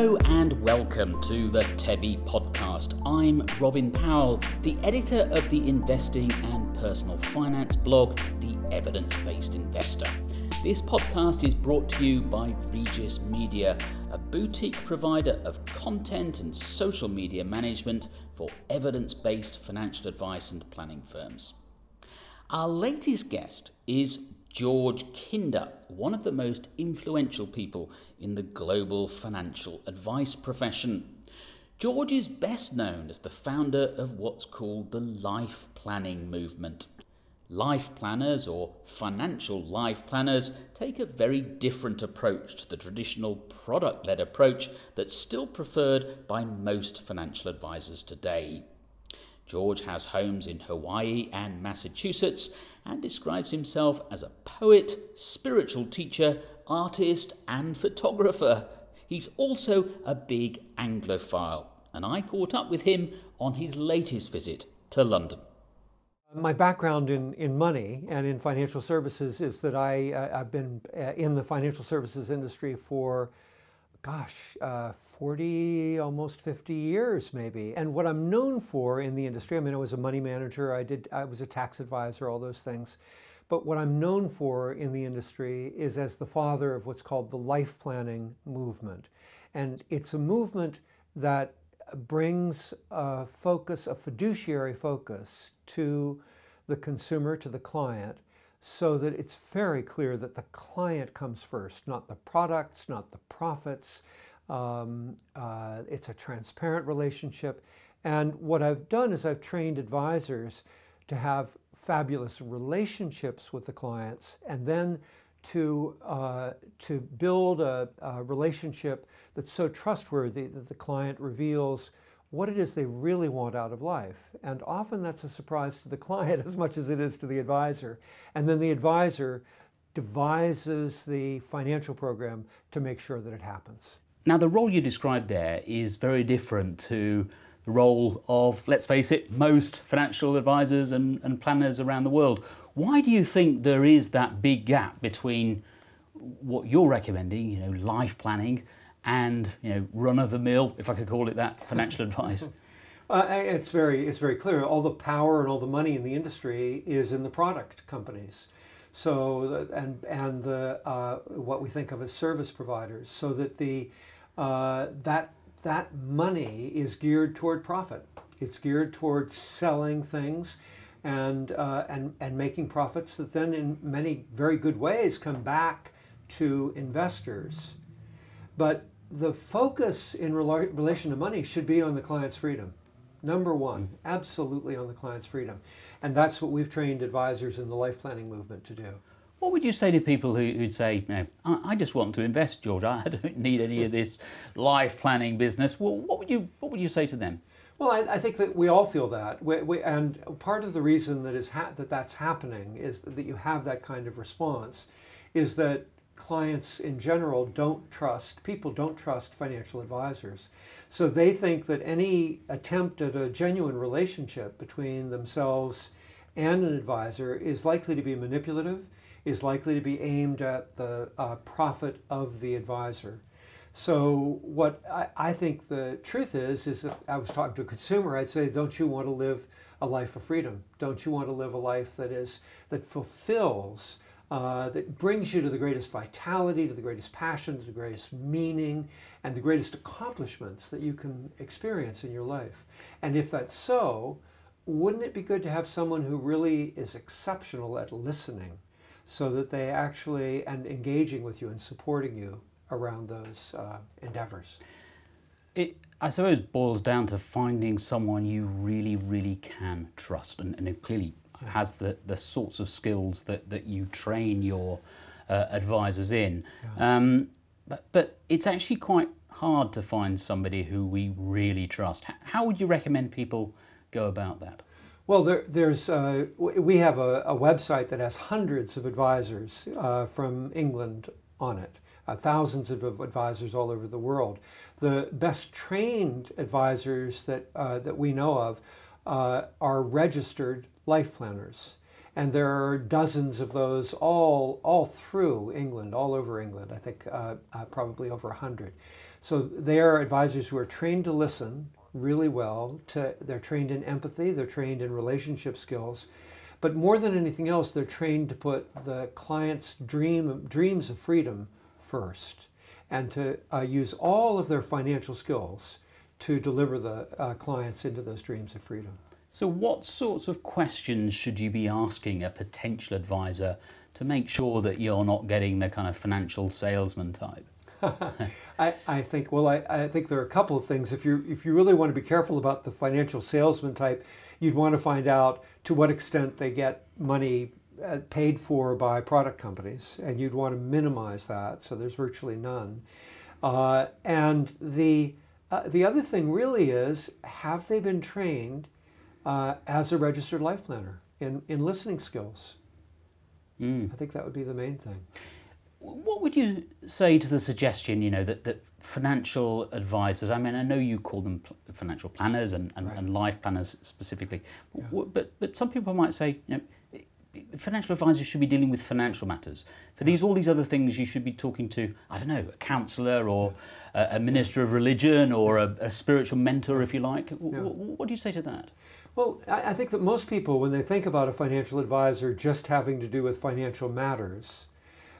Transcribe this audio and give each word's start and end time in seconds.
Hello 0.00 0.16
and 0.24 0.58
welcome 0.62 1.20
to 1.24 1.50
the 1.50 1.60
TEBI 1.76 2.24
podcast. 2.24 2.98
I'm 3.04 3.44
Robin 3.60 3.90
Powell, 3.90 4.40
the 4.62 4.74
editor 4.82 5.28
of 5.30 5.46
the 5.50 5.68
investing 5.68 6.32
and 6.32 6.74
personal 6.78 7.18
finance 7.18 7.76
blog, 7.76 8.18
The 8.40 8.56
Evidence 8.72 9.14
Based 9.18 9.56
Investor. 9.56 10.06
This 10.64 10.80
podcast 10.80 11.44
is 11.44 11.52
brought 11.52 11.86
to 11.90 12.06
you 12.06 12.22
by 12.22 12.56
Regis 12.72 13.20
Media, 13.20 13.76
a 14.10 14.16
boutique 14.16 14.82
provider 14.86 15.38
of 15.44 15.62
content 15.66 16.40
and 16.40 16.56
social 16.56 17.10
media 17.10 17.44
management 17.44 18.08
for 18.36 18.48
evidence 18.70 19.12
based 19.12 19.58
financial 19.58 20.08
advice 20.08 20.50
and 20.50 20.64
planning 20.70 21.02
firms. 21.02 21.52
Our 22.48 22.68
latest 22.68 23.28
guest 23.28 23.72
is 23.86 24.20
George 24.50 25.04
Kinder, 25.14 25.68
one 25.86 26.12
of 26.12 26.24
the 26.24 26.32
most 26.32 26.68
influential 26.76 27.46
people 27.46 27.88
in 28.18 28.34
the 28.34 28.42
global 28.42 29.06
financial 29.06 29.80
advice 29.86 30.34
profession. 30.34 31.24
George 31.78 32.10
is 32.10 32.26
best 32.26 32.74
known 32.74 33.08
as 33.10 33.18
the 33.18 33.28
founder 33.28 33.94
of 33.96 34.18
what's 34.18 34.44
called 34.44 34.90
the 34.90 34.98
life 34.98 35.68
planning 35.76 36.28
movement. 36.28 36.88
Life 37.48 37.94
planners 37.94 38.48
or 38.48 38.74
financial 38.84 39.62
life 39.62 40.04
planners 40.04 40.50
take 40.74 40.98
a 40.98 41.06
very 41.06 41.40
different 41.40 42.02
approach 42.02 42.56
to 42.56 42.70
the 42.70 42.76
traditional 42.76 43.36
product 43.36 44.04
led 44.04 44.18
approach 44.18 44.68
that's 44.96 45.16
still 45.16 45.46
preferred 45.46 46.26
by 46.26 46.44
most 46.44 47.02
financial 47.02 47.50
advisors 47.50 48.02
today. 48.02 48.64
George 49.50 49.80
has 49.80 50.04
homes 50.04 50.46
in 50.46 50.60
Hawaii 50.60 51.28
and 51.32 51.60
Massachusetts 51.60 52.50
and 52.86 53.02
describes 53.02 53.50
himself 53.50 54.00
as 54.10 54.22
a 54.22 54.30
poet, 54.44 54.98
spiritual 55.14 55.86
teacher, 55.86 56.40
artist, 56.66 57.34
and 57.48 57.76
photographer. 57.76 58.66
He's 59.08 59.30
also 59.36 59.88
a 60.04 60.14
big 60.14 60.60
Anglophile, 60.76 61.66
and 61.92 62.04
I 62.04 62.20
caught 62.22 62.54
up 62.54 62.70
with 62.70 62.82
him 62.82 63.10
on 63.38 63.54
his 63.54 63.76
latest 63.76 64.32
visit 64.32 64.66
to 64.90 65.04
London. 65.04 65.38
My 66.32 66.52
background 66.52 67.10
in, 67.10 67.32
in 67.34 67.58
money 67.58 68.04
and 68.08 68.24
in 68.24 68.38
financial 68.38 68.80
services 68.80 69.40
is 69.40 69.60
that 69.62 69.74
I, 69.74 70.12
uh, 70.12 70.38
I've 70.38 70.52
been 70.52 70.80
uh, 70.96 71.12
in 71.16 71.34
the 71.34 71.42
financial 71.42 71.82
services 71.82 72.30
industry 72.30 72.76
for 72.76 73.30
gosh, 74.02 74.56
uh, 74.60 74.92
40, 74.92 75.98
almost 75.98 76.40
50 76.40 76.72
years 76.72 77.34
maybe. 77.34 77.74
And 77.76 77.92
what 77.92 78.06
I'm 78.06 78.30
known 78.30 78.60
for 78.60 79.00
in 79.00 79.14
the 79.14 79.26
industry, 79.26 79.56
I 79.56 79.60
mean, 79.60 79.74
I 79.74 79.76
was 79.76 79.92
a 79.92 79.98
money 79.98 80.20
manager, 80.20 80.74
I 80.74 80.82
did, 80.82 81.08
I 81.12 81.24
was 81.24 81.40
a 81.40 81.46
tax 81.46 81.80
advisor, 81.80 82.28
all 82.28 82.38
those 82.38 82.62
things. 82.62 82.98
But 83.48 83.66
what 83.66 83.78
I'm 83.78 83.98
known 83.98 84.28
for 84.28 84.74
in 84.74 84.92
the 84.92 85.04
industry 85.04 85.72
is 85.76 85.98
as 85.98 86.16
the 86.16 86.26
father 86.26 86.74
of 86.74 86.86
what's 86.86 87.02
called 87.02 87.30
the 87.30 87.36
life 87.36 87.78
planning 87.78 88.34
movement. 88.46 89.08
And 89.54 89.82
it's 89.90 90.14
a 90.14 90.18
movement 90.18 90.78
that 91.16 91.54
brings 92.06 92.72
a 92.92 93.26
focus, 93.26 93.88
a 93.88 93.94
fiduciary 93.96 94.72
focus 94.72 95.50
to 95.66 96.22
the 96.68 96.76
consumer, 96.76 97.36
to 97.36 97.48
the 97.48 97.58
client, 97.58 98.18
so 98.60 98.98
that 98.98 99.14
it's 99.14 99.36
very 99.52 99.82
clear 99.82 100.16
that 100.16 100.34
the 100.34 100.42
client 100.52 101.14
comes 101.14 101.42
first, 101.42 101.88
not 101.88 102.08
the 102.08 102.14
products, 102.14 102.88
not 102.88 103.10
the 103.10 103.18
profits. 103.28 104.02
Um, 104.48 105.16
uh, 105.34 105.82
it's 105.88 106.08
a 106.08 106.14
transparent 106.14 106.86
relationship. 106.86 107.64
And 108.04 108.34
what 108.34 108.62
I've 108.62 108.88
done 108.88 109.12
is 109.12 109.24
I've 109.24 109.40
trained 109.40 109.78
advisors 109.78 110.64
to 111.08 111.16
have 111.16 111.50
fabulous 111.76 112.40
relationships 112.40 113.52
with 113.52 113.64
the 113.64 113.72
clients 113.72 114.38
and 114.46 114.66
then 114.66 114.98
to, 115.42 115.96
uh, 116.04 116.52
to 116.80 117.00
build 117.00 117.60
a, 117.60 117.88
a 118.02 118.22
relationship 118.22 119.06
that's 119.34 119.50
so 119.50 119.68
trustworthy 119.68 120.46
that 120.48 120.66
the 120.66 120.74
client 120.74 121.18
reveals 121.18 121.92
what 122.30 122.48
it 122.48 122.58
is 122.58 122.74
they 122.74 122.86
really 122.86 123.28
want 123.28 123.54
out 123.54 123.72
of 123.72 123.82
life. 123.82 124.30
And 124.42 124.62
often 124.66 125.02
that's 125.02 125.24
a 125.24 125.28
surprise 125.28 125.78
to 125.78 125.88
the 125.88 125.96
client 125.96 126.42
as 126.46 126.56
much 126.56 126.76
as 126.76 126.88
it 126.88 127.00
is 127.00 127.16
to 127.18 127.26
the 127.26 127.38
advisor. 127.38 127.98
And 128.34 128.48
then 128.48 128.58
the 128.58 128.70
advisor 128.70 129.42
devises 129.94 131.04
the 131.04 131.40
financial 131.40 131.94
program 131.94 132.44
to 132.70 132.80
make 132.80 133.00
sure 133.00 133.20
that 133.20 133.32
it 133.32 133.42
happens. 133.42 133.96
Now, 134.26 134.36
the 134.36 134.48
role 134.48 134.70
you 134.70 134.80
described 134.80 135.28
there 135.28 135.62
is 135.66 135.96
very 135.96 136.22
different 136.22 136.78
to 136.80 137.26
the 137.64 137.72
role 137.72 138.22
of, 138.28 138.66
let's 138.68 138.86
face 138.86 139.10
it, 139.10 139.32
most 139.32 139.80
financial 139.80 140.36
advisors 140.36 140.92
and, 140.92 141.20
and 141.22 141.40
planners 141.40 141.80
around 141.80 142.04
the 142.04 142.10
world. 142.10 142.44
Why 142.74 143.00
do 143.00 143.10
you 143.10 143.24
think 143.24 143.62
there 143.62 143.84
is 143.84 144.10
that 144.10 144.40
big 144.40 144.64
gap 144.66 145.00
between 145.00 145.64
what 146.14 146.66
you're 146.66 146.88
recommending, 146.88 147.50
you 147.50 147.58
know, 147.58 147.70
life 147.70 148.16
planning, 148.18 148.62
and 149.04 149.50
you 149.62 149.74
know 149.74 149.88
run 149.92 150.18
of 150.18 150.30
the 150.30 150.38
mill, 150.38 150.74
if 150.78 150.88
I 150.88 150.94
could 150.94 151.08
call 151.08 151.28
it 151.28 151.36
that, 151.36 151.66
financial 151.66 152.04
advice? 152.04 152.48
Uh, 153.10 153.26
it's 153.28 153.70
very 153.70 154.06
it's 154.06 154.18
very 154.18 154.36
clear. 154.36 154.62
All 154.62 154.82
the 154.82 154.90
power 154.90 155.40
and 155.40 155.48
all 155.48 155.58
the 155.58 155.66
money 155.66 155.96
in 155.96 156.04
the 156.04 156.14
industry 156.14 156.84
is 156.86 157.12
in 157.12 157.24
the 157.24 157.28
product 157.28 157.84
companies. 157.88 158.46
So 158.92 159.66
and 159.74 160.04
and 160.04 160.44
the 160.44 160.80
uh, 160.84 161.16
what 161.26 161.60
we 161.60 161.68
think 161.68 161.90
of 161.90 162.02
as 162.02 162.12
service 162.12 162.52
providers, 162.52 163.08
so 163.08 163.32
that 163.32 163.58
the 163.58 163.90
uh, 164.38 164.86
that 165.02 165.32
that 165.62 165.92
money 165.94 166.68
is 166.68 166.94
geared 166.94 167.34
toward 167.34 167.64
profit. 167.64 168.06
It's 168.40 168.58
geared 168.60 168.92
toward 168.92 169.32
selling 169.32 170.04
things 170.04 170.56
and 171.04 171.52
uh, 171.52 171.84
and 171.88 172.14
and 172.20 172.36
making 172.36 172.68
profits 172.68 173.16
that 173.16 173.32
then 173.32 173.54
in 173.54 173.78
many 173.82 174.24
very 174.32 174.56
good 174.56 174.78
ways 174.78 175.18
come 175.18 175.42
back 175.42 175.92
to 176.28 176.72
investors. 176.76 177.74
But 178.60 178.84
the 179.10 179.32
focus 179.32 180.12
in 180.12 180.34
relation 180.34 181.10
to 181.10 181.16
money 181.16 181.42
should 181.42 181.64
be 181.64 181.80
on 181.80 181.94
the 181.94 182.02
client's 182.02 182.36
freedom. 182.36 182.74
Number 183.22 183.54
one, 183.54 183.88
absolutely 184.04 184.76
on 184.76 184.86
the 184.86 184.92
client's 184.92 185.24
freedom. 185.24 185.62
And 186.02 186.14
that's 186.14 186.42
what 186.42 186.50
we've 186.50 186.68
trained 186.68 187.00
advisors 187.00 187.58
in 187.58 187.70
the 187.70 187.74
life 187.74 187.98
planning 187.98 188.28
movement 188.28 188.64
to 188.66 188.74
do. 188.74 188.88
What 189.38 189.52
would 189.52 189.64
you 189.64 189.72
say 189.72 189.90
to 189.92 189.98
people 189.98 190.36
who, 190.36 190.58
would 190.58 190.74
say, 190.74 190.96
you 190.96 191.04
know, 191.08 191.26
I, 191.42 191.74
just 191.74 191.94
want 191.94 192.14
to 192.16 192.20
invest, 192.20 192.62
George. 192.62 192.84
I 192.84 193.02
don't 193.08 193.38
need 193.38 193.62
any 193.62 193.82
of 193.82 193.92
this 193.92 194.18
life 194.56 195.00
planning 195.00 195.38
business. 195.38 195.80
Well, 195.80 195.96
what 195.96 196.18
would 196.18 196.28
you 196.28 196.50
What 196.58 196.70
would 196.70 196.82
you 196.82 196.90
say 196.90 197.06
to 197.06 197.16
them? 197.16 197.40
Well, 197.78 197.90
I, 197.90 198.00
I 198.00 198.18
think 198.18 198.36
that 198.36 198.54
we 198.54 198.68
all 198.68 198.84
feel 198.84 199.08
that, 199.08 199.42
we, 199.42 199.62
we, 199.62 199.82
and 199.82 200.22
part 200.38 200.64
of 200.64 200.74
the 200.74 200.82
reason 200.82 201.22
that 201.22 201.34
is 201.34 201.48
ha- 201.48 201.72
that 201.76 201.88
that's 201.88 202.12
happening 202.12 202.76
is 202.76 203.00
that 203.00 203.24
you 203.24 203.36
have 203.36 203.64
that 203.64 203.80
kind 203.80 204.06
of 204.06 204.18
response, 204.18 204.86
is 205.32 205.56
that 205.56 205.86
clients 206.20 206.80
in 206.80 207.00
general 207.00 207.46
don't 207.46 207.90
trust, 207.90 208.42
people 208.42 208.70
don't 208.70 208.96
trust 208.96 209.34
financial 209.34 209.80
advisors. 209.80 210.50
So 210.88 211.08
they 211.08 211.32
think 211.32 211.66
that 211.66 211.80
any 211.82 212.40
attempt 212.48 213.00
at 213.00 213.16
a 213.16 213.30
genuine 213.30 213.78
relationship 213.78 214.58
between 214.58 215.10
themselves 215.10 215.90
and 216.36 216.62
an 216.62 216.76
advisor 216.76 217.34
is 217.34 217.64
likely 217.64 217.94
to 217.94 218.02
be 218.02 218.14
manipulative, 218.14 218.84
is 219.24 219.42
likely 219.42 219.74
to 219.74 219.80
be 219.80 220.00
aimed 220.00 220.42
at 220.42 220.76
the 220.76 221.10
uh, 221.18 221.36
profit 221.36 222.00
of 222.10 222.40
the 222.40 222.54
advisor. 222.54 223.20
So 223.72 224.40
what 224.42 224.82
I, 224.90 225.06
I, 225.16 225.32
think 225.32 225.68
the 225.68 225.98
truth 226.02 226.34
is, 226.34 226.66
is 226.66 226.84
if 226.84 226.92
I 227.08 227.16
was 227.16 227.30
talking 227.30 227.54
to 227.56 227.62
a 227.62 227.64
consumer, 227.64 228.16
I'd 228.16 228.28
say, 228.28 228.48
don't 228.48 228.78
you 228.78 228.86
want 228.86 229.06
to 229.06 229.12
live 229.12 229.46
a 229.80 229.86
life 229.86 230.16
of 230.16 230.24
freedom? 230.24 230.64
Don't 230.78 231.04
you 231.06 231.12
want 231.12 231.28
to 231.28 231.32
live 231.32 231.54
a 231.54 231.58
life 231.58 231.96
that 231.96 232.10
is 232.10 232.40
that 232.68 232.84
fulfills 232.84 233.98
uh, 234.30 234.68
that 234.70 234.96
brings 234.98 235.34
you 235.34 235.42
to 235.42 235.50
the 235.50 235.58
greatest 235.58 235.90
vitality, 235.90 236.68
to 236.68 236.74
the 236.74 236.82
greatest 236.82 237.12
passion, 237.12 237.58
to 237.58 237.64
the 237.64 237.72
greatest 237.72 238.12
meaning, 238.12 238.88
and 239.24 239.34
the 239.34 239.40
greatest 239.40 239.74
accomplishments 239.74 240.70
that 240.70 240.80
you 240.80 240.94
can 240.94 241.30
experience 241.38 242.04
in 242.04 242.12
your 242.12 242.24
life. 242.24 242.64
And 243.02 243.16
if 243.16 243.30
that's 243.30 243.54
so, 243.54 244.18
wouldn't 244.66 245.02
it 245.02 245.12
be 245.12 245.22
good 245.22 245.42
to 245.42 245.50
have 245.50 245.66
someone 245.66 246.02
who 246.02 246.16
really 246.16 246.72
is 246.76 246.94
exceptional 246.94 247.78
at 247.78 247.92
listening 247.92 248.58
so 249.04 249.30
that 249.30 249.50
they 249.50 249.70
actually, 249.70 250.46
and 250.46 250.66
engaging 250.66 251.24
with 251.24 251.42
you 251.42 251.48
and 251.48 251.60
supporting 251.60 252.16
you 252.16 252.40
around 252.70 253.08
those 253.08 253.54
uh, 253.58 253.78
endeavors? 254.02 254.58
It, 255.56 255.76
I 256.00 256.10
suppose, 256.10 256.38
boils 256.38 256.80
down 256.80 257.06
to 257.06 257.18
finding 257.18 257.78
someone 257.78 258.24
you 258.24 258.44
really, 258.44 258.94
really 258.94 259.36
can 259.36 259.88
trust. 259.96 260.38
And, 260.38 260.54
and 260.56 260.80
clearly, 260.82 261.14
has 261.46 261.72
the, 261.72 261.96
the 262.06 262.16
sorts 262.16 262.60
of 262.60 262.68
skills 262.68 263.22
that, 263.22 263.48
that 263.50 263.66
you 263.66 263.86
train 263.86 264.42
your 264.42 264.78
uh, 265.28 265.46
advisors 265.50 266.12
in. 266.12 266.44
Yeah. 266.76 266.96
Um, 266.96 267.30
but, 267.66 267.84
but 267.92 268.18
it's 268.28 268.46
actually 268.46 268.76
quite 268.76 269.08
hard 269.30 269.72
to 269.72 269.82
find 269.82 270.20
somebody 270.20 270.64
who 270.64 270.84
we 270.84 271.12
really 271.16 271.66
trust. 271.66 272.04
How 272.24 272.44
would 272.44 272.60
you 272.60 272.66
recommend 272.66 273.12
people 273.12 273.54
go 273.90 274.06
about 274.06 274.40
that? 274.40 274.62
Well, 275.06 275.24
there, 275.24 275.44
there's 275.48 275.88
uh, 275.88 276.26
we 276.36 276.76
have 276.76 276.98
a, 276.98 277.22
a, 277.26 277.34
website 277.34 277.88
that 277.88 277.98
has 277.98 278.14
hundreds 278.14 278.76
of 278.76 278.86
advisors 278.86 279.66
uh, 279.76 280.06
from 280.06 280.52
England 280.54 281.10
on 281.40 281.58
it, 281.58 281.80
uh, 282.06 282.14
thousands 282.14 282.70
of 282.70 282.84
advisors 282.84 283.52
all 283.54 283.72
over 283.72 283.88
the 283.88 283.98
world. 283.98 284.38
The 284.78 285.08
best 285.10 285.52
trained 285.52 286.30
advisors 286.38 287.24
that 287.24 287.50
uh, 287.56 287.80
that 287.80 287.98
we 287.98 288.12
know 288.12 288.38
of 288.38 288.60
uh, 289.04 289.46
are 289.60 289.82
registered 289.82 290.68
life 290.90 291.14
planners. 291.14 291.76
And 292.16 292.32
there 292.32 292.50
are 292.50 292.76
dozens 292.76 293.38
of 293.38 293.52
those 293.52 293.94
all, 293.94 294.60
all 294.64 294.84
through 294.84 295.52
England, 295.52 295.94
all 295.94 296.12
over 296.12 296.40
England, 296.40 296.72
I 296.74 296.78
think 296.78 297.06
uh, 297.10 297.36
uh, 297.52 297.64
probably 297.66 298.10
over 298.10 298.28
100. 298.28 298.72
So 299.20 299.40
they 299.40 299.78
are 299.78 300.00
advisors 300.00 300.48
who 300.48 300.58
are 300.58 300.66
trained 300.66 301.04
to 301.04 301.12
listen 301.12 301.70
really 301.94 302.28
well. 302.28 302.80
To, 302.88 303.14
they're 303.20 303.38
trained 303.38 303.70
in 303.70 303.84
empathy, 303.84 304.32
they're 304.32 304.46
trained 304.46 304.82
in 304.82 304.92
relationship 304.92 305.56
skills. 305.56 306.06
But 306.60 306.74
more 306.74 306.98
than 306.98 307.16
anything 307.16 307.48
else, 307.48 307.70
they're 307.70 307.84
trained 307.84 308.28
to 308.30 308.34
put 308.34 308.68
the 308.84 309.06
client's 309.14 309.76
dream, 309.86 310.44
dreams 310.48 310.90
of 310.90 310.98
freedom 310.98 311.48
first 311.78 312.48
and 312.90 313.10
to 313.12 313.38
uh, 313.52 313.60
use 313.60 313.92
all 313.94 314.38
of 314.38 314.48
their 314.48 314.62
financial 314.62 315.14
skills 315.14 315.78
to 316.18 316.40
deliver 316.40 316.78
the 316.78 317.06
uh, 317.18 317.34
clients 317.34 317.84
into 317.84 318.02
those 318.02 318.20
dreams 318.20 318.54
of 318.54 318.62
freedom. 318.62 318.98
So, 319.32 319.46
what 319.46 319.84
sorts 319.84 320.26
of 320.26 320.42
questions 320.42 321.14
should 321.14 321.38
you 321.38 321.50
be 321.50 321.68
asking 321.68 322.24
a 322.24 322.30
potential 322.30 322.96
advisor 322.96 323.58
to 323.94 324.04
make 324.04 324.28
sure 324.28 324.60
that 324.62 324.80
you're 324.80 325.04
not 325.04 325.28
getting 325.28 325.60
the 325.60 325.68
kind 325.68 325.86
of 325.86 325.96
financial 325.96 326.50
salesman 326.50 327.12
type? 327.12 327.46
I, 328.58 328.74
I 328.86 329.00
think 329.00 329.32
well 329.32 329.46
I, 329.48 329.62
I 329.70 329.88
think 329.88 330.08
there 330.08 330.18
are 330.18 330.24
a 330.24 330.28
couple 330.28 330.56
of 330.56 330.64
things. 330.64 330.92
If 330.92 331.04
you 331.04 331.24
if 331.28 331.46
you 331.46 331.54
really 331.54 331.74
want 331.74 331.94
to 331.94 332.00
be 332.00 332.06
careful 332.06 332.38
about 332.38 332.64
the 332.64 332.72
financial 332.72 333.20
salesman 333.20 333.72
type, 333.72 334.04
you'd 334.40 334.54
want 334.54 334.74
to 334.74 334.78
find 334.78 335.06
out 335.06 335.44
to 335.64 335.74
what 335.74 335.90
extent 335.90 336.36
they 336.36 336.50
get 336.50 336.86
money 336.98 337.52
uh, 337.82 337.98
paid 338.10 338.38
for 338.38 338.74
by 338.74 339.00
product 339.00 339.38
companies, 339.38 339.98
and 340.02 340.20
you'd 340.20 340.34
want 340.34 340.54
to 340.54 340.60
minimize 340.60 341.28
that. 341.28 341.62
So 341.62 341.76
there's 341.76 341.94
virtually 341.94 342.36
none. 342.36 342.82
Uh, 343.44 343.86
and 344.04 344.52
the 344.60 345.14
uh, 345.52 345.68
the 345.68 345.84
other 345.84 346.02
thing 346.02 346.32
really 346.32 346.70
is 346.70 347.12
have 347.22 347.68
they 347.68 347.78
been 347.78 348.00
trained 348.00 348.66
uh, 349.24 349.54
as 349.66 349.92
a 349.92 349.98
registered 349.98 350.42
life 350.42 350.64
planner 350.64 351.00
in, 351.20 351.42
in 351.48 351.64
listening 351.64 351.98
skills? 351.98 352.54
Mm. 353.60 353.92
I 353.92 353.96
think 353.96 354.12
that 354.12 354.24
would 354.24 354.32
be 354.32 354.44
the 354.44 354.54
main 354.54 354.78
thing. 354.78 355.00
What 355.78 356.20
would 356.20 356.36
you 356.36 356.64
say 356.86 357.18
to 357.18 357.26
the 357.26 357.40
suggestion, 357.40 358.02
you 358.02 358.10
know, 358.10 358.24
that, 358.24 358.44
that 358.44 358.62
financial 358.80 359.68
advisors, 359.72 360.30
I 360.30 360.38
mean, 360.38 360.54
I 360.54 360.62
know 360.62 360.76
you 360.76 360.98
call 360.98 361.22
them 361.22 361.42
financial 361.72 362.10
planners 362.10 362.52
and, 362.52 362.72
and, 362.76 362.86
right. 362.88 362.98
and 362.98 363.14
life 363.14 363.40
planners 363.40 363.76
specifically, 363.80 364.42
yeah. 364.76 364.84
but, 364.90 365.32
but 365.38 365.56
some 365.56 365.70
people 365.70 365.94
might 365.94 366.12
say, 366.12 366.38
you 366.46 366.56
know, 366.56 366.60
financial 367.56 367.92
advisors 367.92 368.26
should 368.26 368.40
be 368.40 368.46
dealing 368.46 368.70
with 368.70 368.82
financial 368.82 369.26
matters. 369.26 369.64
For 369.94 370.04
these, 370.04 370.22
all 370.22 370.34
these 370.34 370.48
other 370.48 370.64
things, 370.64 370.98
you 370.98 371.06
should 371.06 371.24
be 371.24 371.32
talking 371.32 371.68
to, 371.70 371.94
I 372.10 372.18
don't 372.18 372.28
know, 372.28 372.46
a 372.52 372.56
counsellor 372.56 373.28
or 373.28 373.54
a, 373.94 374.08
a, 374.12 374.20
minister 374.20 374.62
of 374.62 374.72
religion 374.72 375.32
or 375.32 375.58
a, 375.58 375.76
a 375.80 375.90
spiritual 375.90 376.38
mentor, 376.38 376.82
if 376.82 376.94
you 376.94 377.00
like. 377.00 377.30
Yeah. 377.30 377.36
What, 377.38 377.74
what 377.74 378.08
do 378.08 378.14
you 378.14 378.18
say 378.18 378.32
to 378.32 378.42
that? 378.42 378.70
Well, 379.16 379.42
I 379.48 379.72
think 379.72 379.90
that 379.90 380.00
most 380.00 380.28
people, 380.28 380.60
when 380.60 380.70
they 380.70 380.82
think 380.82 381.04
about 381.04 381.28
a 381.28 381.32
financial 381.32 381.80
advisor 381.80 382.32
just 382.32 382.68
having 382.68 383.00
to 383.00 383.08
do 383.08 383.22
with 383.22 383.38
financial 383.38 383.88
matters, 383.88 384.66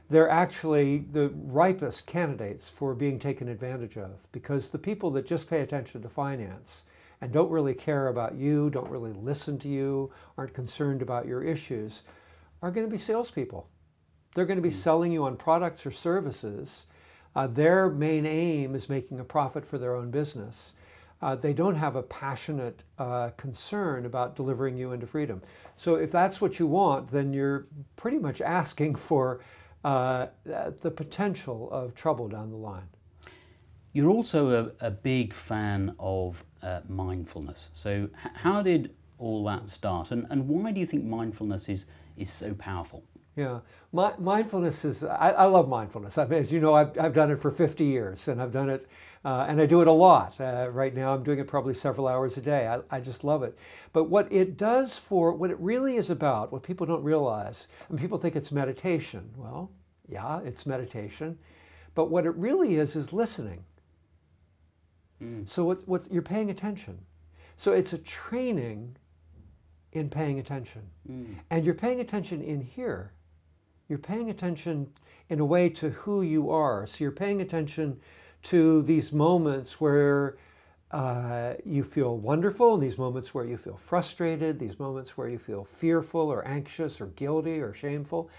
they're 0.09 0.29
actually 0.29 0.99
the 0.99 1.31
ripest 1.35 2.07
candidates 2.07 2.69
for 2.69 2.95
being 2.95 3.19
taken 3.19 3.49
advantage 3.49 3.97
of 3.97 4.27
because 4.33 4.69
the 4.69 4.79
people 4.79 5.11
that 5.13 5.27
just 5.27 5.49
pay 5.49 5.61
attention 5.61 6.03
to 6.03 6.09
finance 6.09 6.85
and 7.21 7.33
don't 7.33 7.51
really 7.51 7.75
care 7.75 8.09
about 8.09 8.35
you, 8.35 8.71
don't 8.71 8.91
really 8.91 9.13
listen 9.13 9.59
to 9.59 9.69
you, 9.69 10.11
aren't 10.39 10.55
concerned 10.55 11.03
about 11.03 11.27
your 11.27 11.43
issues, 11.43 12.03
are 12.63 12.71
going 12.71 12.87
to 12.87 12.91
be 12.91 12.99
salespeople. 12.99 13.69
They're 14.35 14.47
going 14.47 14.57
to 14.57 14.63
be 14.63 14.71
hmm. 14.71 14.77
selling 14.77 15.13
you 15.13 15.25
on 15.25 15.37
products 15.37 15.85
or 15.85 15.91
services. 15.91 16.87
Uh, 17.35 17.47
their 17.47 17.89
main 17.89 18.27
aim 18.27 18.75
is 18.75 18.89
making 18.89 19.21
a 19.21 19.25
profit 19.25 19.65
for 19.65 19.79
their 19.79 19.95
own 19.95 20.11
business. 20.11 20.73
Uh, 21.23 21.37
they 21.37 21.53
don't 21.53 21.77
have 21.77 21.97
a 21.97 22.03
passionate 22.03 22.83
uh, 22.99 23.31
concern 23.37 24.07
about 24.07 24.35
delivering 24.35 24.77
you 24.77 24.93
into 24.93 25.07
freedom. 25.07 25.43
So 25.77 25.97
if 25.97 26.11
that's 26.11 26.41
what 26.41 26.59
you 26.59 26.67
want, 26.67 27.09
then 27.09 27.33
you're 27.33 27.67
pretty 27.97 28.19
much 28.19 28.41
asking 28.41 28.95
for 29.09 29.41
uh, 29.85 30.27
the 30.45 30.91
potential 30.91 31.71
of 31.71 31.95
trouble 31.95 32.29
down 32.29 32.51
the 32.51 32.57
line. 32.57 32.89
You're 33.93 34.11
also 34.11 34.73
a, 34.81 34.87
a 34.87 34.91
big 34.91 35.35
fan 35.35 35.95
of 35.99 36.45
uh, 36.63 36.81
mindfulness. 36.89 37.71
So, 37.73 38.09
h- 38.25 38.33
how 38.35 38.63
did 38.63 38.95
all 39.19 39.45
that 39.45 39.69
start, 39.69 40.13
and, 40.13 40.27
and 40.31 40.49
why 40.49 40.71
do 40.71 40.79
you 40.79 40.87
think 40.87 41.05
mindfulness 41.05 41.69
is, 41.69 41.87
is 42.17 42.31
so 42.31 42.55
powerful? 42.55 43.03
Yeah, 43.41 43.61
My, 43.91 44.13
mindfulness 44.19 44.85
is, 44.85 45.03
I, 45.03 45.31
I, 45.31 45.45
love 45.47 45.67
mindfulness. 45.67 46.19
I 46.19 46.27
mean, 46.27 46.41
as 46.41 46.53
you 46.53 46.61
know, 46.61 46.75
I've, 46.75 46.99
I've 46.99 47.15
done 47.15 47.31
it 47.31 47.37
for 47.37 47.51
50 47.51 47.85
years 47.85 48.29
and 48.29 48.41
I've 48.41 48.53
done 48.53 48.69
it, 48.69 48.87
uh, 49.25 49.47
and 49.49 49.59
I 49.59 49.65
do 49.65 49.81
it 49.81 49.89
a 49.89 49.93
lot. 49.93 50.39
Uh, 50.39 50.69
right 50.71 50.95
now, 50.95 51.15
I'm 51.15 51.23
doing 51.23 51.39
it 51.39 51.47
probably 51.47 51.73
several 51.73 52.07
hours 52.07 52.37
a 52.37 52.43
day. 52.43 52.69
I, 52.69 52.81
I 52.95 53.01
just 53.01 53.25
love 53.25 53.43
it. 53.43 53.59
But 53.95 54.05
what 54.05 54.31
it 54.31 54.59
does 54.59 54.99
for, 54.99 55.33
what 55.33 55.51
it 55.51 55.59
really 55.59 55.97
is 55.97 56.11
about, 56.11 56.53
what 56.53 56.63
people 56.63 56.87
don't 56.87 57.03
realize, 57.03 57.67
and 57.89 57.99
people 57.99 58.19
think 58.19 58.37
it's 58.37 58.53
meditation. 58.53 59.31
Well, 59.35 59.71
yeah, 60.07 60.41
it's 60.41 60.67
meditation. 60.67 61.39
But 61.95 62.11
what 62.11 62.27
it 62.27 62.35
really 62.37 62.75
is, 62.75 62.95
is 62.95 63.11
listening. 63.11 63.65
Mm. 65.23 65.49
So 65.49 65.65
what's, 65.65 65.87
what's, 65.87 66.11
you're 66.11 66.21
paying 66.21 66.51
attention. 66.51 66.99
So 67.57 67.73
it's 67.73 67.95
a 67.95 67.99
training 67.99 68.97
in 69.93 70.09
paying 70.09 70.39
attention. 70.39 70.83
Mm. 71.11 71.37
And 71.51 71.65
you're 71.65 71.75
paying 71.75 72.01
attention 72.01 72.43
in 72.43 72.61
here. 72.61 73.13
You're 73.91 73.99
paying 73.99 74.31
attention 74.31 74.93
in 75.29 75.41
a 75.41 75.45
way 75.45 75.69
to 75.71 75.91
who 75.91 76.23
you 76.23 76.49
are. 76.51 76.87
So 76.87 77.03
you're 77.03 77.11
paying 77.11 77.43
attention 77.43 77.99
to 78.45 78.83
these 78.83 79.13
moments 79.13 79.81
where 79.81 80.37
uh, 80.93 81.55
you 81.65 81.83
feel 81.83 82.17
wonderful, 82.17 82.75
and 82.75 82.83
these 82.83 82.97
moments 82.97 83.35
where 83.35 83.45
you 83.45 83.57
feel 83.57 83.77
frustrated, 83.77 84.61
these 84.61 84.79
moments 84.79 85.19
where 85.19 85.29
you 85.29 85.39
feel 85.39 85.65
fearful 85.65 86.21
or 86.21 86.47
anxious 86.47 87.01
or 87.01 87.07
guilty 87.07 87.61
or 87.61 87.75
shameful, 87.75 88.31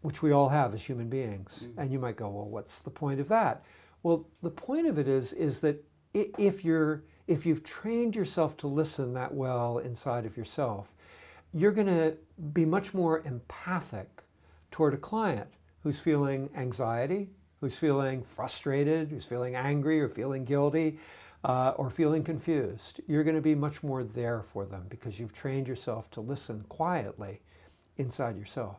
which 0.00 0.22
we 0.22 0.32
all 0.32 0.48
have 0.48 0.72
as 0.72 0.82
human 0.82 1.10
beings. 1.10 1.66
Mm. 1.66 1.82
And 1.82 1.92
you 1.92 1.98
might 1.98 2.16
go, 2.16 2.30
well, 2.30 2.48
what's 2.48 2.80
the 2.80 2.90
point 2.90 3.20
of 3.20 3.28
that? 3.28 3.64
Well, 4.02 4.26
the 4.42 4.50
point 4.50 4.86
of 4.86 4.98
it 4.98 5.06
is, 5.06 5.34
is 5.34 5.60
that 5.60 5.84
if 6.14 6.64
you're 6.64 7.04
if 7.26 7.44
you've 7.44 7.62
trained 7.62 8.16
yourself 8.16 8.56
to 8.56 8.66
listen 8.66 9.12
that 9.12 9.34
well 9.34 9.78
inside 9.78 10.24
of 10.24 10.34
yourself, 10.34 10.94
you're 11.52 11.72
going 11.72 11.86
to 11.86 12.16
be 12.54 12.64
much 12.64 12.94
more 12.94 13.20
empathic 13.26 14.22
toward 14.70 14.94
a 14.94 14.98
client 14.98 15.48
who's 15.82 15.98
feeling 15.98 16.50
anxiety, 16.56 17.30
who's 17.60 17.76
feeling 17.76 18.22
frustrated, 18.22 19.10
who's 19.10 19.24
feeling 19.24 19.54
angry 19.54 20.00
or 20.00 20.08
feeling 20.08 20.44
guilty, 20.44 20.98
uh, 21.44 21.72
or 21.76 21.90
feeling 21.90 22.24
confused. 22.24 23.00
You're 23.06 23.24
going 23.24 23.36
to 23.36 23.42
be 23.42 23.54
much 23.54 23.82
more 23.82 24.02
there 24.02 24.42
for 24.42 24.64
them 24.64 24.86
because 24.88 25.18
you've 25.18 25.32
trained 25.32 25.68
yourself 25.68 26.10
to 26.12 26.20
listen 26.20 26.64
quietly 26.68 27.40
inside 27.96 28.36
yourself 28.36 28.78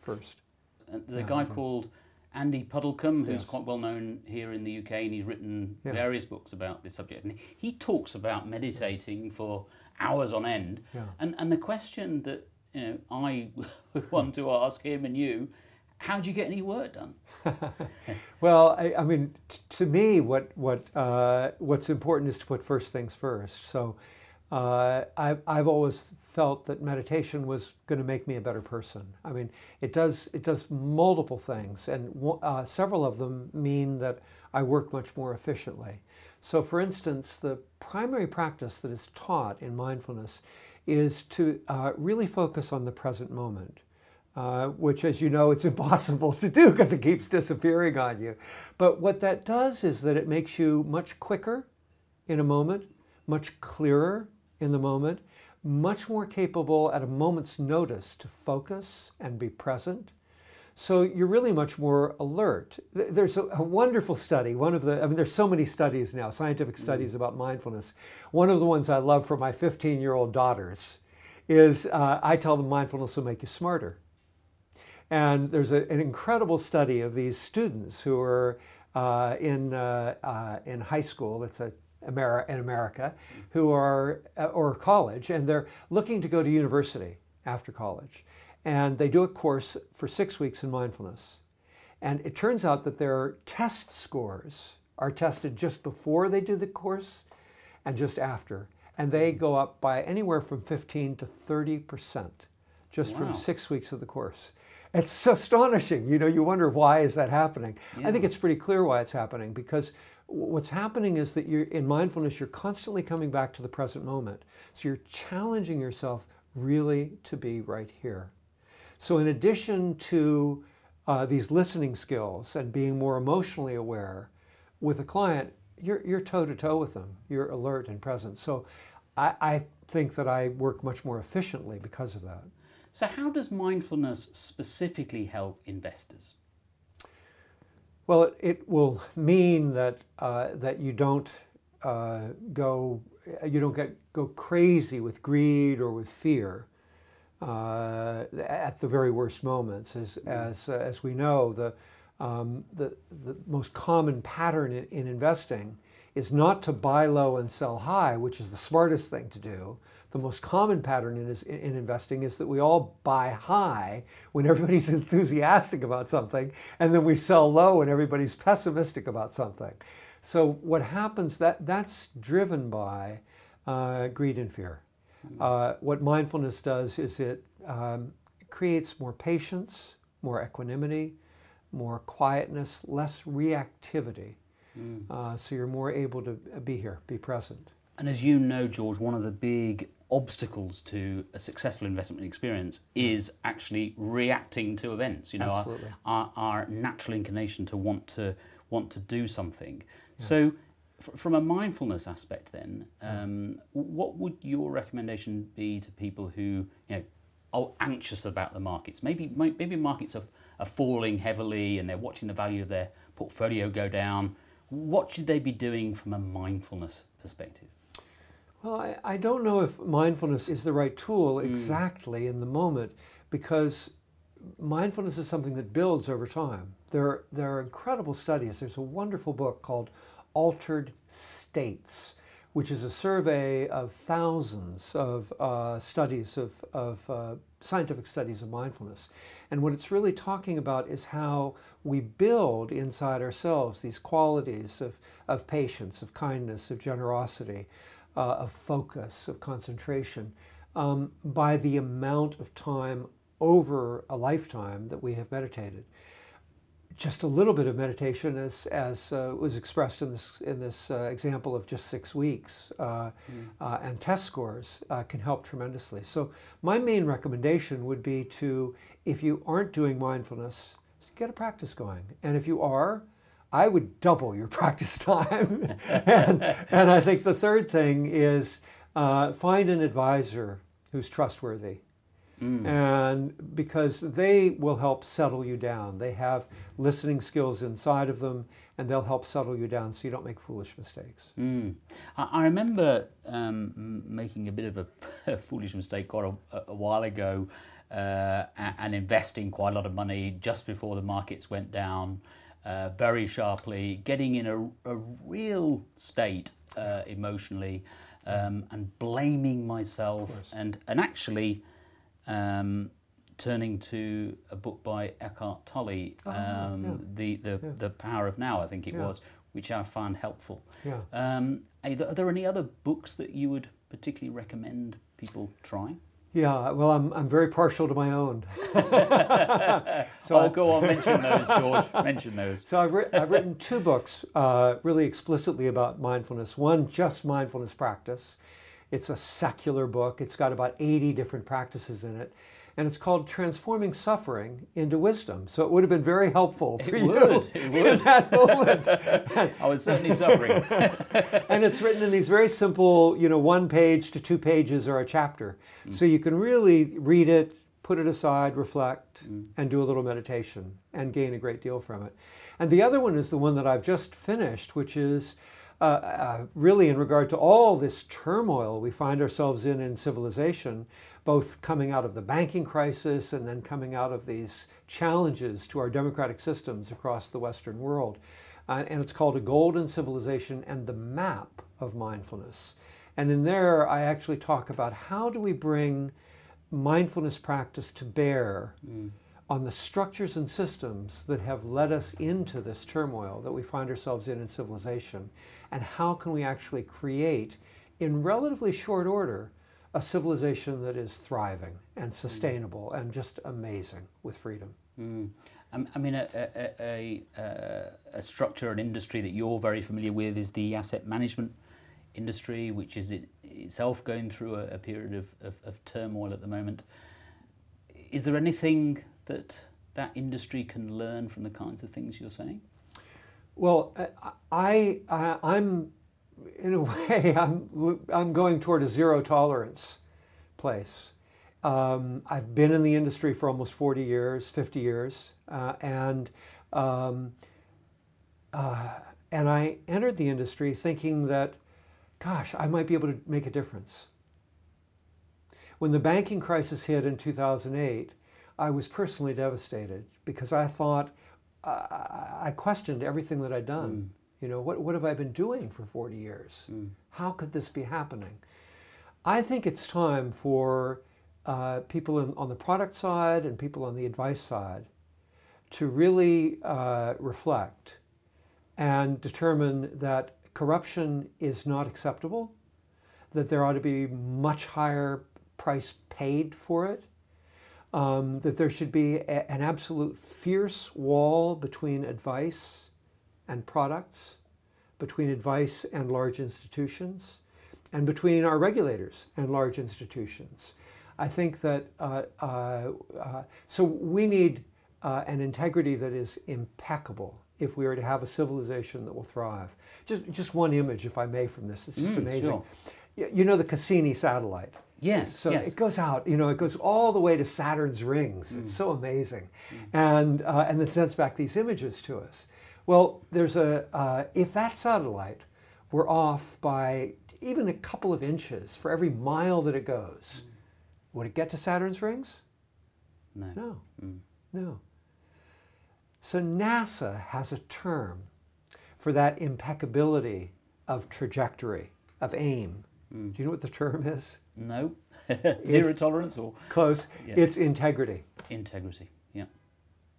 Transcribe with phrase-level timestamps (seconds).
[0.00, 0.42] first.
[0.88, 1.88] There's a guy called
[2.34, 3.44] Andy Puddicombe, who's yes.
[3.44, 5.92] quite well known here in the UK, and he's written yeah.
[5.92, 7.24] various books about this subject.
[7.24, 9.66] And he talks about meditating for
[9.98, 10.82] hours on end.
[10.94, 11.06] Yeah.
[11.18, 13.48] And and the question that you know I
[14.10, 15.48] want to ask him and you,
[15.98, 17.14] how do you get any work done?
[18.40, 22.62] well, I, I mean, t- to me, what what uh, what's important is to put
[22.62, 23.68] first things first.
[23.68, 23.96] So
[24.50, 29.02] uh, I've, I've always felt that meditation was going to make me a better person.
[29.24, 29.50] I mean,
[29.80, 34.20] it does it does multiple things, and uh, several of them mean that
[34.54, 36.00] I work much more efficiently.
[36.40, 40.42] So, for instance, the primary practice that is taught in mindfulness
[40.86, 43.80] is to uh, really focus on the present moment.
[44.36, 48.36] Uh, which, as you know, it's impossible to do because it keeps disappearing on you.
[48.78, 51.66] But what that does is that it makes you much quicker
[52.28, 52.84] in a moment,
[53.26, 54.28] much clearer
[54.60, 55.18] in the moment,
[55.64, 60.12] much more capable at a moment's notice to focus and be present.
[60.80, 62.78] So you're really much more alert.
[62.94, 64.54] There's a, a, wonderful study.
[64.54, 66.80] One of the, I mean, there's so many studies now, scientific mm.
[66.80, 67.92] studies about mindfulness.
[68.30, 71.00] One of the ones I love for my 15 year old daughters
[71.50, 73.98] is uh, I tell them mindfulness will make you smarter.
[75.10, 78.58] And there's a, an incredible study of these students who are
[78.94, 81.44] uh, in, uh, uh in high school.
[81.44, 81.72] It's a
[82.08, 83.14] Ameri- in America
[83.50, 88.24] who are, uh, or college, and they're looking to go to university after college.
[88.64, 91.38] And they do a course for six weeks in mindfulness.
[92.02, 96.66] And it turns out that their test scores are tested just before they do the
[96.66, 97.22] course
[97.84, 98.68] and just after.
[98.98, 102.30] And they go up by anywhere from 15 to 30%
[102.90, 103.18] just wow.
[103.18, 104.52] from six weeks of the course.
[104.92, 106.08] It's astonishing.
[106.08, 107.78] You know, you wonder why is that happening.
[107.98, 108.08] Yeah.
[108.08, 109.92] I think it's pretty clear why it's happening because
[110.26, 114.42] what's happening is that you're in mindfulness, you're constantly coming back to the present moment.
[114.72, 118.30] So you're challenging yourself really to be right here.
[119.00, 120.62] So in addition to
[121.06, 124.28] uh, these listening skills and being more emotionally aware
[124.82, 127.16] with a client, you're, you're toe to toe with them.
[127.30, 128.36] You're alert and present.
[128.36, 128.66] So
[129.16, 132.42] I, I think that I work much more efficiently because of that.
[132.92, 136.34] So, how does mindfulness specifically help investors?
[138.06, 141.32] Well, it, it will mean that uh, that you don't
[141.82, 143.00] uh, go
[143.46, 146.66] you don't get go crazy with greed or with fear
[147.42, 149.96] uh, at the very worst moments.
[149.96, 150.28] As mm-hmm.
[150.28, 151.74] as uh, as we know, the
[152.18, 155.76] um, the the most common pattern in, in investing
[156.14, 159.78] is not to buy low and sell high, which is the smartest thing to do.
[160.10, 164.44] The most common pattern in, is, in investing is that we all buy high when
[164.44, 169.72] everybody's enthusiastic about something, and then we sell low when everybody's pessimistic about something.
[170.20, 173.20] So what happens that that's driven by
[173.66, 174.82] uh, greed and fear.
[175.40, 178.12] Uh, what mindfulness does is it um,
[178.48, 181.14] creates more patience, more equanimity,
[181.72, 184.34] more quietness, less reactivity.
[184.78, 185.10] Mm.
[185.10, 186.32] Uh, so you're more able to
[186.64, 187.70] be here, be present.
[187.98, 192.80] And as you know, George, one of the big obstacles to a successful investment experience
[192.94, 195.32] is actually reacting to events.
[195.32, 195.66] You know, our,
[196.04, 198.34] our, our, natural inclination to want to
[198.70, 199.82] want to do something.
[200.18, 200.28] Yes.
[200.28, 200.52] So,
[201.00, 206.96] from a mindfulness aspect, then, um, what would your recommendation be to people who you
[206.96, 207.02] know
[207.52, 209.02] are anxious about the markets?
[209.02, 210.24] Maybe maybe markets are,
[210.58, 214.36] are falling heavily and they're watching the value of their portfolio go down
[214.70, 217.68] what should they be doing from a mindfulness perspective?
[218.62, 221.46] Well, I, I don't know if mindfulness is the right tool hmm.
[221.46, 222.30] exactly mm.
[222.30, 222.92] in the moment
[223.30, 223.90] because
[224.58, 226.74] mindfulness is something that builds over time.
[226.90, 228.60] There, there are incredible studies.
[228.60, 229.90] There's a wonderful book called
[230.34, 232.14] Altered States,
[232.52, 238.50] which is a survey of thousands of uh, studies of, of uh, scientific studies of
[238.50, 239.10] mindfulness.
[239.50, 244.98] And what it's really talking about is how we build inside ourselves these qualities of,
[245.28, 247.66] of patience, of kindness, of generosity,
[248.16, 250.32] uh, of focus, of concentration,
[250.74, 253.06] um, by the amount of time
[253.40, 255.84] over a lifetime that we have meditated
[257.00, 260.90] just a little bit of meditation, as, as uh, was expressed in this, in this
[260.90, 263.80] uh, example of just six weeks, uh, mm.
[263.82, 266.02] and test scores uh, can help tremendously.
[266.02, 266.30] So,
[266.60, 268.76] my main recommendation would be to,
[269.06, 270.76] if you aren't doing mindfulness,
[271.16, 272.04] get a practice going.
[272.22, 273.02] And if you are,
[273.50, 275.74] I would double your practice time.
[275.88, 278.60] and, and I think the third thing is
[278.94, 280.60] uh, find an advisor
[280.92, 281.78] who's trustworthy.
[282.42, 282.66] Mm.
[282.66, 285.98] And because they will help settle you down.
[285.98, 286.46] They have
[286.78, 288.46] listening skills inside of them
[288.78, 291.32] and they'll help settle you down so you don't make foolish mistakes.
[291.38, 291.74] Mm.
[292.16, 294.86] I, remember um, making a bit of a,
[295.26, 297.46] a foolish mistake quite a, a while ago
[297.90, 302.20] uh, and investing quite a lot of money just before the markets went down
[302.64, 307.84] uh, very sharply, getting in a, a real state uh, emotionally.
[308.26, 311.64] Um, and blaming myself and, and actually
[312.30, 312.90] um,
[313.38, 316.90] turning to a book by Eckhart Tolle, oh, um, yeah.
[317.14, 317.72] the the, yeah.
[317.78, 319.06] the Power of Now, I think it yeah.
[319.06, 319.20] was,
[319.52, 320.62] which I found helpful.
[320.84, 321.00] Yeah.
[321.12, 325.96] Um, are, there, are there any other books that you would particularly recommend people try?
[326.32, 328.44] Yeah, well, I'm, I'm very partial to my own.
[330.20, 331.86] so I'll go on, mention those, George.
[332.04, 332.64] mention those.
[332.64, 336.56] So I've, ri- I've written two books uh, really explicitly about mindfulness.
[336.56, 338.36] One, just mindfulness practice,
[338.90, 340.20] it's a secular book.
[340.20, 342.32] It's got about 80 different practices in it.
[342.76, 345.46] And it's called Transforming Suffering into Wisdom.
[345.48, 347.50] So it would have been very helpful for it you would.
[347.54, 347.86] It would.
[347.86, 348.88] in that moment.
[349.60, 350.52] I was certainly suffering.
[351.48, 354.98] and it's written in these very simple, you know, one page to two pages or
[354.98, 355.58] a chapter.
[355.86, 355.94] Mm.
[355.94, 359.46] So you can really read it, put it aside, reflect, mm.
[359.56, 362.14] and do a little meditation and gain a great deal from it.
[362.58, 365.34] And the other one is the one that I've just finished, which is
[365.80, 370.86] uh, uh, really in regard to all this turmoil we find ourselves in in civilization,
[371.24, 375.78] both coming out of the banking crisis and then coming out of these challenges to
[375.78, 378.18] our democratic systems across the Western world.
[378.68, 382.74] Uh, and it's called A Golden Civilization and the Map of Mindfulness.
[383.16, 386.12] And in there, I actually talk about how do we bring
[386.70, 388.74] mindfulness practice to bear
[389.50, 393.90] on the structures and systems that have led us into this turmoil that we find
[393.90, 395.28] ourselves in in civilization,
[395.72, 397.58] and how can we actually create,
[397.98, 399.50] in relatively short order,
[399.92, 402.14] a civilization that is thriving and mm.
[402.14, 404.72] sustainable and just amazing with freedom.
[405.00, 405.30] Mm.
[405.72, 410.12] Um, I mean, a, a, a, a, uh, structure, an industry that you're very familiar
[410.12, 411.52] with is the asset management
[412.14, 416.46] industry, which is it, itself going through a, period of, of, of turmoil at the
[416.46, 416.84] moment.
[418.12, 419.60] Is there anything that
[419.94, 422.60] that industry can learn from the kinds of things you're saying?
[423.56, 423.94] Well,
[424.52, 425.92] I, I am
[426.58, 429.98] in a way I'm I'm going toward a zero tolerance
[430.56, 431.08] place.
[431.62, 436.30] Um, I've been in the industry for almost 40 years, 50 years, uh, and
[436.72, 437.32] um,
[438.52, 441.54] uh, and I entered the industry thinking that,
[442.18, 444.06] gosh, I might be able to make a difference.
[445.78, 448.12] When the banking crisis hit in 2008,
[448.60, 451.10] I was personally devastated because I thought
[451.64, 453.90] I questioned everything that I'd done.
[453.90, 454.42] Mm.
[454.42, 456.66] You know, what, what have I been doing for 40 years?
[456.70, 456.90] Mm.
[457.10, 458.38] How could this be happening?
[459.24, 461.00] I think it's time for
[461.46, 464.84] uh, people in, on the product side and people on the advice side
[465.70, 467.96] to really uh, reflect
[468.76, 472.52] and determine that corruption is not acceptable,
[473.32, 475.24] that there ought to be much higher
[475.56, 477.04] price paid for it,
[477.92, 482.90] um, that there should be a, an absolute fierce wall between advice
[483.48, 484.36] and products,
[484.98, 487.38] between advice and large institutions,
[487.92, 490.74] and between our regulators and large institutions.
[491.18, 494.64] I think that uh, uh, uh, so we need
[495.02, 499.22] uh, an integrity that is impeccable if we are to have a civilization that will
[499.22, 499.74] thrive.
[500.06, 501.88] Just, just one image, if I may, from this.
[501.88, 502.50] It's just mm, amazing.
[502.50, 502.64] Sure.
[503.34, 504.72] You know the Cassini satellite.
[505.00, 505.34] Yes.
[505.34, 505.66] So yes.
[505.66, 508.52] it goes out, you know, it goes all the way to Saturn's rings.
[508.52, 508.60] Mm.
[508.60, 509.78] It's so amazing, mm.
[509.94, 512.46] and uh, and it sends back these images to us.
[512.86, 515.40] Well, there's a uh, if that satellite
[515.90, 520.50] were off by even a couple of inches for every mile that it goes, mm.
[521.14, 522.42] would it get to Saturn's rings?
[523.34, 523.52] No.
[523.56, 523.80] No.
[524.04, 524.18] Mm.
[524.52, 524.80] No.
[526.20, 528.24] So NASA has a term
[528.98, 530.52] for that impeccability
[530.86, 532.84] of trajectory, of aim.
[533.14, 533.32] Mm.
[533.32, 534.38] Do you know what the term is?
[534.60, 534.94] No.
[535.66, 536.52] Zero tolerance or?
[536.68, 537.06] Close.
[537.26, 537.34] Yeah.
[537.36, 538.24] It's integrity.
[538.50, 539.46] Integrity, yeah.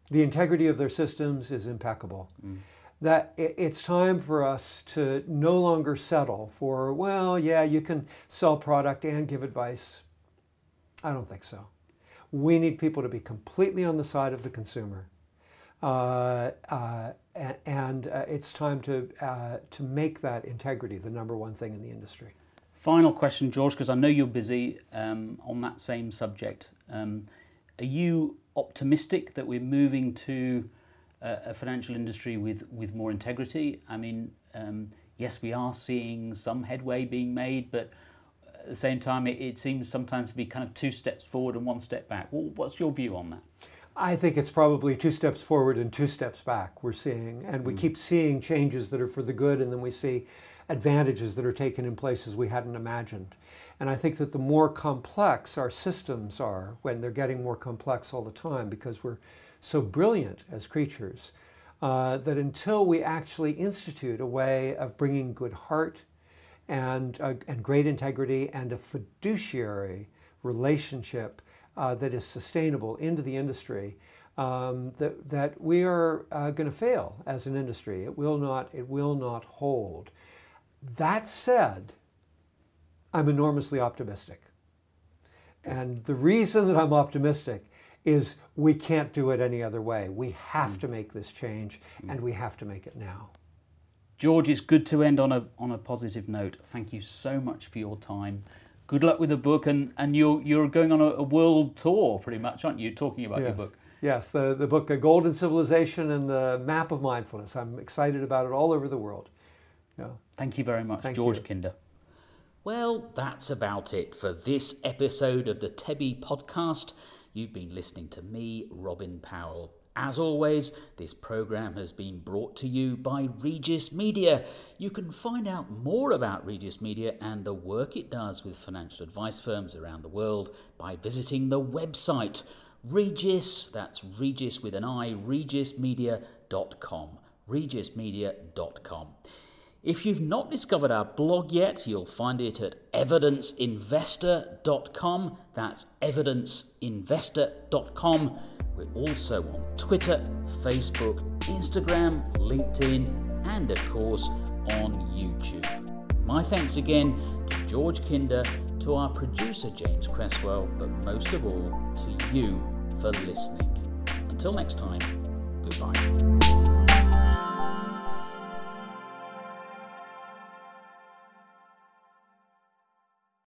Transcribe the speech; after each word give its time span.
The 0.10 0.24
integrity 0.24 0.68
of 0.68 0.78
their 0.78 0.90
systems 0.90 1.52
is 1.52 1.68
impeccable. 1.68 2.30
Mm. 2.46 2.58
That 3.02 3.34
it's 3.36 3.82
time 3.82 4.20
for 4.20 4.46
us 4.46 4.84
to 4.88 5.24
no 5.28 5.58
longer 5.60 5.96
settle 5.96 6.48
for, 6.48 6.94
well, 6.94 7.40
yeah, 7.40 7.64
you 7.64 7.82
can 7.82 8.08
sell 8.28 8.58
product 8.58 9.06
and 9.06 9.28
give 9.28 9.42
advice. 9.42 10.04
I 11.04 11.12
don't 11.12 11.28
think 11.28 11.44
so. 11.44 11.66
We 12.32 12.60
need 12.60 12.78
people 12.78 13.02
to 13.02 13.10
be 13.10 13.20
completely 13.20 13.84
on 13.84 13.98
the 13.98 14.04
side 14.04 14.34
of 14.34 14.44
the 14.44 14.52
consumer. 14.52 15.08
Uh, 15.82 16.52
uh, 16.70 17.14
and, 17.36 17.56
and 17.66 18.08
uh, 18.08 18.26
it's 18.28 18.54
time 18.54 18.82
to, 18.82 19.10
uh, 19.20 19.58
to 19.72 19.84
make 19.84 20.22
that 20.22 20.46
integrity 20.46 21.00
the 21.00 21.10
number 21.10 21.36
one 21.36 21.56
thing 21.56 21.74
in 21.74 21.82
the 21.82 21.90
industry. 21.90 22.34
Final 22.82 23.14
question, 23.14 23.52
George, 23.52 23.74
because 23.74 23.90
I 23.90 23.94
know 23.94 24.08
you're 24.08 24.26
busy 24.26 24.80
um, 24.92 25.40
on 25.46 25.62
that 25.62 25.80
same 25.80 26.12
subject. 26.12 26.72
Um, 26.90 27.28
are 27.78 27.86
you 27.86 28.38
optimistic 28.56 29.36
that 29.36 29.46
we're 29.46 29.60
moving 29.60 30.16
to 30.16 30.68
a, 31.22 31.38
a 31.46 31.54
financial 31.54 31.94
industry 31.94 32.38
with, 32.38 32.64
with 32.72 32.96
more 32.96 33.12
integrity? 33.12 33.84
I 33.88 33.98
mean, 33.98 34.32
um, 34.56 34.90
yes, 35.18 35.44
we 35.44 35.54
are 35.54 35.76
seeing 35.76 36.34
some 36.34 36.64
headway 36.64 37.06
being 37.06 37.36
made, 37.36 37.70
but 37.70 37.92
at 38.56 38.70
the 38.70 38.74
same 38.74 39.00
time, 39.00 39.28
it, 39.28 39.40
it, 39.40 39.60
seems 39.60 39.88
sometimes 39.88 40.32
to 40.32 40.36
be 40.36 40.48
kind 40.48 40.68
of 40.68 40.74
two 40.74 40.92
steps 40.92 41.24
forward 41.24 41.56
and 41.56 41.68
one 41.68 41.82
step 41.82 42.10
back. 42.10 42.30
Well, 42.32 42.50
what's 42.56 42.80
your 42.80 42.92
view 42.92 43.16
on 43.16 43.30
that? 43.30 43.44
I 43.96 44.16
think 44.16 44.38
it's 44.38 44.50
probably 44.50 44.96
two 44.96 45.12
steps 45.12 45.44
forward 45.44 45.78
and 45.78 45.94
two 45.94 46.08
steps 46.08 46.42
back 46.42 46.82
we're 46.84 46.94
seeing. 46.94 47.46
And 47.46 47.64
we 47.64 47.74
mm. 47.74 47.78
keep 47.78 47.96
seeing 47.96 48.42
changes 48.42 48.90
that 48.90 49.00
are 49.00 49.08
for 49.08 49.22
the 49.22 49.34
good, 49.34 49.62
and 49.62 49.72
then 49.72 49.82
we 49.82 49.92
see 49.92 50.26
advantages 50.70 51.36
that 51.36 51.46
are 51.46 51.54
taken 51.54 51.86
in 51.86 51.96
places 51.96 52.36
we 52.36 52.48
hadn't 52.48 52.76
imagined. 52.76 53.36
And 53.80 53.90
I 53.90 53.96
think 53.96 54.18
that 54.18 54.32
the 54.32 54.38
more 54.38 54.70
complex 54.70 55.58
our 55.58 55.70
systems 55.70 56.40
are, 56.40 56.76
when 56.82 57.02
they're 57.02 57.12
getting 57.12 57.44
more 57.44 57.56
complex 57.56 58.14
all 58.14 58.22
the 58.22 58.32
time 58.32 58.70
because 58.70 59.04
we're 59.04 59.18
so 59.60 59.82
brilliant 59.82 60.44
as 60.52 60.68
creatures, 60.68 61.32
uh, 61.82 62.18
that 62.18 62.38
until 62.38 62.86
we 62.86 63.02
actually 63.02 63.54
institute 63.54 64.22
a 64.22 64.26
way 64.26 64.76
of 64.76 64.98
bringing 64.98 65.34
good 65.34 65.54
heart 65.54 66.02
and, 66.68 67.20
uh, 67.22 67.34
and 67.48 67.64
great 67.64 67.88
integrity 67.88 68.50
and 68.50 68.72
a 68.72 68.78
fiduciary 68.78 70.08
relationship 70.44 71.42
uh, 71.78 71.96
that 71.96 72.14
is 72.14 72.24
sustainable 72.24 72.96
into 72.98 73.22
the 73.22 73.36
industry, 73.36 73.98
um, 74.38 74.92
that, 74.98 75.28
that 75.28 75.60
we 75.60 75.84
are 75.84 76.26
uh, 76.32 76.52
going 76.52 76.70
to 76.70 76.76
fail 76.76 77.16
as 77.26 77.48
an 77.48 77.56
industry. 77.56 78.04
It 78.04 78.18
will 78.18 78.38
not, 78.38 78.70
it 78.74 78.88
will 78.88 79.16
not 79.16 79.44
hold. 79.44 80.12
That 80.82 81.30
said, 81.30 81.94
I'm 83.14 83.30
enormously 83.30 83.80
optimistic. 83.80 84.42
And 85.64 86.04
the 86.06 86.16
reason 86.16 86.68
that 86.68 86.78
I'm 86.78 86.94
optimistic 86.94 87.66
is 88.04 88.36
we 88.56 88.74
can't 88.74 89.14
do 89.14 89.30
it 89.30 89.40
any 89.40 89.62
other 89.62 89.82
way. 89.82 90.10
We 90.10 90.32
have 90.32 90.72
mm. 90.72 90.80
to 90.82 90.88
make 90.88 91.14
this 91.14 91.32
change 91.32 91.80
mm. 92.04 92.12
and 92.12 92.20
we 92.22 92.32
have 92.34 92.58
to 92.58 92.66
make 92.66 92.88
it 92.88 92.96
now. 92.96 93.30
George, 94.18 94.50
it's 94.50 94.62
good 94.62 94.86
to 94.88 95.04
end 95.04 95.20
on 95.20 95.32
a, 95.32 95.46
on 95.58 95.72
a 95.72 95.78
positive 95.78 96.28
note. 96.30 96.58
Thank 96.64 96.94
you 96.94 97.02
so 97.02 97.40
much 97.40 97.68
for 97.68 97.80
your 97.80 97.98
time. 97.98 98.44
Good 98.88 99.04
luck 99.04 99.20
with 99.20 99.30
the 99.30 99.38
book, 99.38 99.68
and, 99.68 99.94
and 99.98 100.16
you're, 100.16 100.42
you're 100.42 100.68
going 100.68 100.92
on 100.92 101.00
a, 101.00 101.06
a 101.06 101.24
world 101.24 101.76
tour 101.76 102.20
pretty 102.20 102.38
much, 102.38 102.66
aren't 102.66 102.80
you, 102.80 102.94
talking 102.94 103.26
about 103.26 103.40
yes. 103.40 103.48
your 103.48 103.56
book? 103.56 103.78
Yes, 104.02 104.32
the, 104.32 104.54
the 104.54 104.68
book, 104.68 104.90
A 104.90 104.98
Golden 104.98 105.34
Civilization 105.34 106.12
and 106.12 106.30
the 106.30 106.62
Map 106.66 106.92
of 106.92 107.02
Mindfulness. 107.02 107.56
I'm 107.56 107.80
excited 107.80 108.24
about 108.24 108.46
it 108.46 108.52
all 108.52 108.72
over 108.72 108.88
the 108.88 108.98
world. 108.98 109.30
Yeah. 109.98 110.08
Thank 110.42 110.58
you 110.58 110.64
very 110.64 110.84
much, 110.84 111.04
Thank 111.04 111.16
George 111.16 111.38
you. 111.38 111.44
Kinder. 111.44 111.76
Well, 112.64 113.12
that's 113.14 113.52
about 113.52 113.94
it 113.94 114.16
for 114.16 114.34
this 114.34 114.74
episode 114.84 115.48
of 115.48 115.60
the 115.60 115.70
TEBI 115.70 116.20
podcast. 116.20 116.94
You've 117.34 117.54
been 117.54 117.76
listening 117.76 118.08
to 118.08 118.24
me, 118.24 118.66
Robin 118.72 119.20
Powell. 119.20 119.72
As 119.96 120.18
always, 120.18 120.72
this 120.98 121.14
program 121.14 121.76
has 121.76 121.92
been 121.92 122.18
brought 122.22 122.56
to 122.56 122.68
you 122.68 122.98
by 122.98 123.30
Regis 123.38 123.92
Media. 123.92 124.44
You 124.80 124.90
can 124.90 125.12
find 125.12 125.48
out 125.48 125.70
more 125.70 126.14
about 126.14 126.44
Regis 126.44 126.82
Media 126.82 127.14
and 127.22 127.46
the 127.46 127.54
work 127.54 127.96
it 127.96 128.10
does 128.10 128.44
with 128.44 128.58
financial 128.58 129.04
advice 129.04 129.40
firms 129.40 129.76
around 129.76 130.02
the 130.02 130.08
world 130.08 130.56
by 130.80 130.96
visiting 130.96 131.50
the 131.50 131.62
website 131.62 132.42
Regis, 132.86 133.68
that's 133.68 134.04
Regis 134.04 134.64
with 134.64 134.74
an 134.74 134.86
I, 134.86 135.12
regismedia.com. 135.12 137.10
Regismedia.com. 137.48 139.08
If 139.84 140.06
you've 140.06 140.22
not 140.22 140.52
discovered 140.52 140.92
our 140.92 141.06
blog 141.06 141.52
yet, 141.52 141.88
you'll 141.88 142.06
find 142.06 142.40
it 142.40 142.62
at 142.62 142.76
evidenceinvestor.com. 142.92 145.38
That's 145.56 145.88
evidenceinvestor.com. 146.04 148.40
We're 148.76 148.94
also 148.94 149.42
on 149.42 149.76
Twitter, 149.78 150.24
Facebook, 150.62 151.22
Instagram, 151.46 152.32
LinkedIn, 152.38 153.48
and 153.48 153.72
of 153.72 153.90
course 153.90 154.30
on 154.30 154.94
YouTube. 155.16 155.66
My 156.28 156.44
thanks 156.44 156.78
again 156.78 157.20
to 157.50 157.66
George 157.66 158.08
Kinder, 158.08 158.44
to 158.82 158.94
our 158.94 159.10
producer 159.10 159.72
James 159.72 160.08
Cresswell, 160.08 160.70
but 160.78 160.90
most 161.06 161.34
of 161.34 161.44
all 161.44 161.92
to 161.96 162.12
you 162.32 162.62
for 163.00 163.10
listening. 163.26 163.68
Until 164.30 164.54
next 164.54 164.78
time, 164.78 165.00
goodbye. 165.64 166.61